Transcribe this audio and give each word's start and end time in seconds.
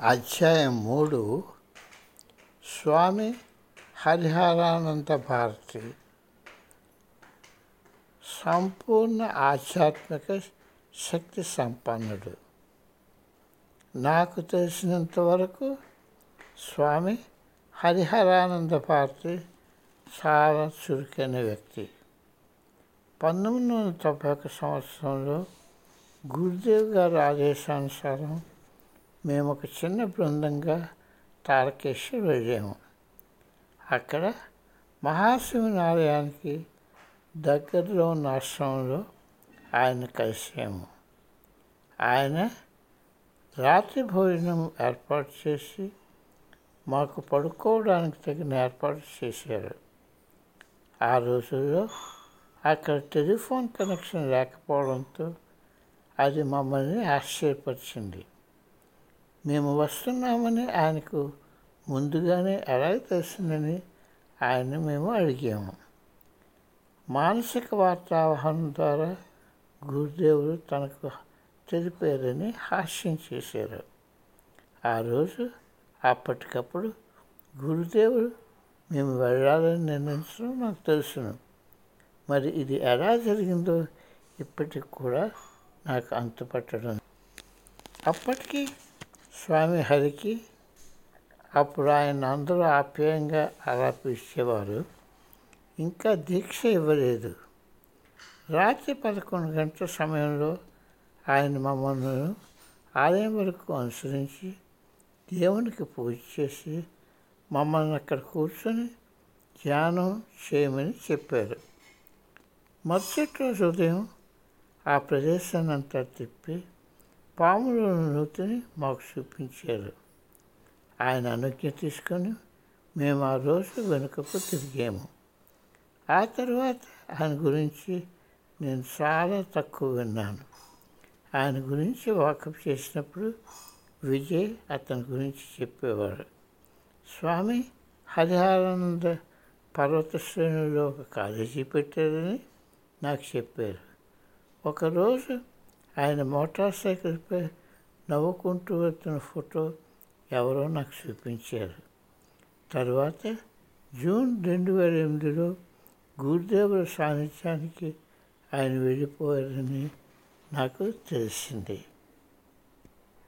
అధ్యాయం 0.00 0.84
మూడు. 0.84 1.44
స్వామి 2.82 3.34
హరిహరానంద 3.96 5.16
భారతి. 5.16 5.94
సంపూర్ణ 8.44 9.22
ఆధ్యాత్మిక 9.22 10.38
శక్తి 11.12 11.42
సంపన్నుడు. 11.42 12.36
నాకు 13.98 14.40
తెలిసినంత 14.40 15.20
వరకు 15.20 15.76
స్వామి 16.74 17.18
హరిహరానంద 17.72 18.70
భారతి 18.70 19.40
చాలా 20.26 20.70
చురుకైన 20.90 21.40
వ్యక్తి. 21.40 21.88
పంతొమ్మిది 23.22 23.74
వందల 23.74 23.92
తొంభై 24.02 24.30
ఒక 24.30 24.46
సంవత్సరంలో 24.46 25.46
గురుదేవ్ 26.38 26.94
గారి 26.94 27.22
ఆదేశానుసారం 27.22 28.42
మేము 29.26 29.50
ఒక 29.50 29.64
చిన్న 29.64 30.04
బృందంగా 30.04 30.88
తారకేశ్వర్ 31.46 32.22
వెళ్ళాము. 32.22 32.74
అక్కడ 33.90 34.32
మహాశివుని 35.04 35.78
ఆలయానికి 35.78 36.66
దగ్గరలో 37.36 38.10
ఉన్న 38.10 38.26
ఆశ్రమంలో 38.26 39.04
ఆయన 39.74 40.04
కలిసాము 40.04 40.86
ఆయన 42.00 42.50
రాత్రి 43.58 44.02
భోజనం 44.02 44.70
ఏర్పాటు 44.86 45.48
చేసి 45.48 45.92
మాకు 46.88 47.20
పడుకోవడానికి 47.20 48.16
తగిన 48.22 48.54
ఏర్పాటు 48.54 49.00
చేశారు. 49.24 49.74
ఆ 51.04 51.18
రోజుల్లో 51.18 51.88
అక్కడ 52.64 52.98
టెలిఫోన్ 52.98 53.68
కనెక్షన్ 53.68 54.30
లేకపోవడంతో 54.30 55.34
అది 56.18 56.42
మమ్మల్ని 56.42 57.04
ఆశ్చర్యపరిచింది. 57.04 58.24
మేము 59.46 59.78
వస్తున్నామని 59.78 60.72
ఆయనకు 60.72 61.32
ముందుగానే 61.88 62.64
ఎలా 62.68 62.96
తెలిసిందని 62.96 63.82
ఆయన 64.42 64.78
మేము 64.78 65.12
అడిగాము. 65.12 65.72
మానసిక 67.08 67.74
వార్తావహనం 67.74 68.72
ద్వారా 68.72 69.16
గురుదేవుడు 69.84 70.56
తనకు 70.56 71.10
తెలిపారని 71.68 72.54
హాస్యం 72.58 73.18
చేశారు. 73.32 73.82
ఆ 74.88 75.00
రోజు 75.00 75.50
అప్పటికప్పుడు 76.04 76.92
గురుదేవుడు 77.58 78.30
మేము 78.92 79.18
వెళ్ళాలని 79.18 79.84
నిర్ణయించడం 79.84 80.60
నాకు 80.60 80.86
తెలుసును. 80.86 81.38
మరి 82.30 82.48
ఇది 82.48 82.74
ఎలా 82.74 83.16
జరిగిందో 83.16 83.86
ఇప్పటికి 84.40 84.86
కూడా 84.92 85.30
నాకు 85.86 86.16
అంతుపట్టడం 86.16 86.98
అప్పటికి 88.06 88.68
స్వామి 89.44 89.80
హరికి 89.80 90.40
అప్పుడు 91.54 91.90
ఆయన 91.90 92.24
అందరూ 92.24 92.60
ఆప్యాయంగా 92.60 93.52
అలా 93.66 94.84
ఇంకా 95.78 96.14
దీక్ష 96.14 96.64
ఇవ్వలేదు. 96.64 97.34
రాత్రి 98.50 98.94
పదకొండు 98.94 99.50
గంటల 99.50 99.86
సమయంలో 99.86 100.58
ఆయన 101.28 101.58
మమ్మల్ని 101.58 102.34
ఆలయం 102.98 103.36
వరకు 103.36 103.74
అనుసరించి 103.74 104.54
దేవునికి 105.32 105.84
పూజ 105.84 106.16
చేసి 106.40 106.84
మమ్మల్ని 107.52 107.94
అక్కడ 107.94 108.18
కూర్చొని 108.18 108.86
ధ్యానం 109.64 110.22
చేయమని 110.44 110.94
చెప్పారు. 111.10 111.56
మరుసటి 112.86 113.30
రోజు 113.40 113.64
ఉదయం 113.64 114.08
ఆ 114.86 114.98
ప్రదేశాన్ని 114.98 115.72
అంతా 115.72 116.02
తిప్పి 116.02 116.62
పాముల 117.40 118.10
నూతిని 118.12 118.62
మాకు 118.78 119.00
చూపించారు. 119.18 119.92
ఆయన 121.00 121.28
అనుజ్ఞ 121.28 121.68
తీసుకొని 121.68 122.32
మేము 122.96 123.20
ఆ 123.20 123.36
రోజు 123.36 123.80
వెనుకకు 123.80 124.38
తిరిగాము. 124.50 125.08
ఆ 126.10 126.24
తర్వాత 126.24 126.76
ఆయన 127.20 127.32
గురించి 127.32 128.02
నేను 128.60 128.84
చాలా 129.02 129.44
తక్కువ 129.56 129.88
విన్నాను. 129.88 130.38
ఆయన 131.36 131.58
గురించి 131.58 132.10
వాకప్ 132.10 132.68
చేసినప్పుడు 132.68 133.34
విజయ్ 134.04 134.54
అతని 134.70 135.00
గురించి 135.00 135.62
చెప్పేవారు 135.62 136.24
స్వామి 137.18 137.64
హరిహరానంద 138.08 139.16
పర్వత 139.78 140.16
శ్రేణుల్లో 140.16 140.88
ఒక 140.88 141.00
కాలేజీ 141.00 141.62
పెట్టారని 141.62 142.40
నాకు 143.02 143.36
చెప్పారు. 143.36 143.78
ఒకరోజు 144.68 145.38
ఆయన 145.98 146.22
మోటార్ 146.22 146.74
సైకిల్పై 146.74 147.48
నవ్వుకుంటూ 148.10 148.78
వెళ్తున్న 148.78 149.18
ఫోటో 149.18 149.72
ఎవరో 150.32 150.68
నాకు 150.68 151.08
చూపించారు. 151.08 151.74
తర్వాత 152.72 153.36
జూన్ 154.02 154.44
రెండు 154.44 154.72
వేల 154.72 154.94
ఎనిమిదిలో 154.94 155.56
గురుదేవుల 156.20 156.84
సాన్నిధ్యానికి 156.84 157.94
ఆయన 158.54 158.78
వెళ్ళిపోయారని 158.78 159.90
నాకు 160.52 160.90
తెలిసింది. 160.90 161.84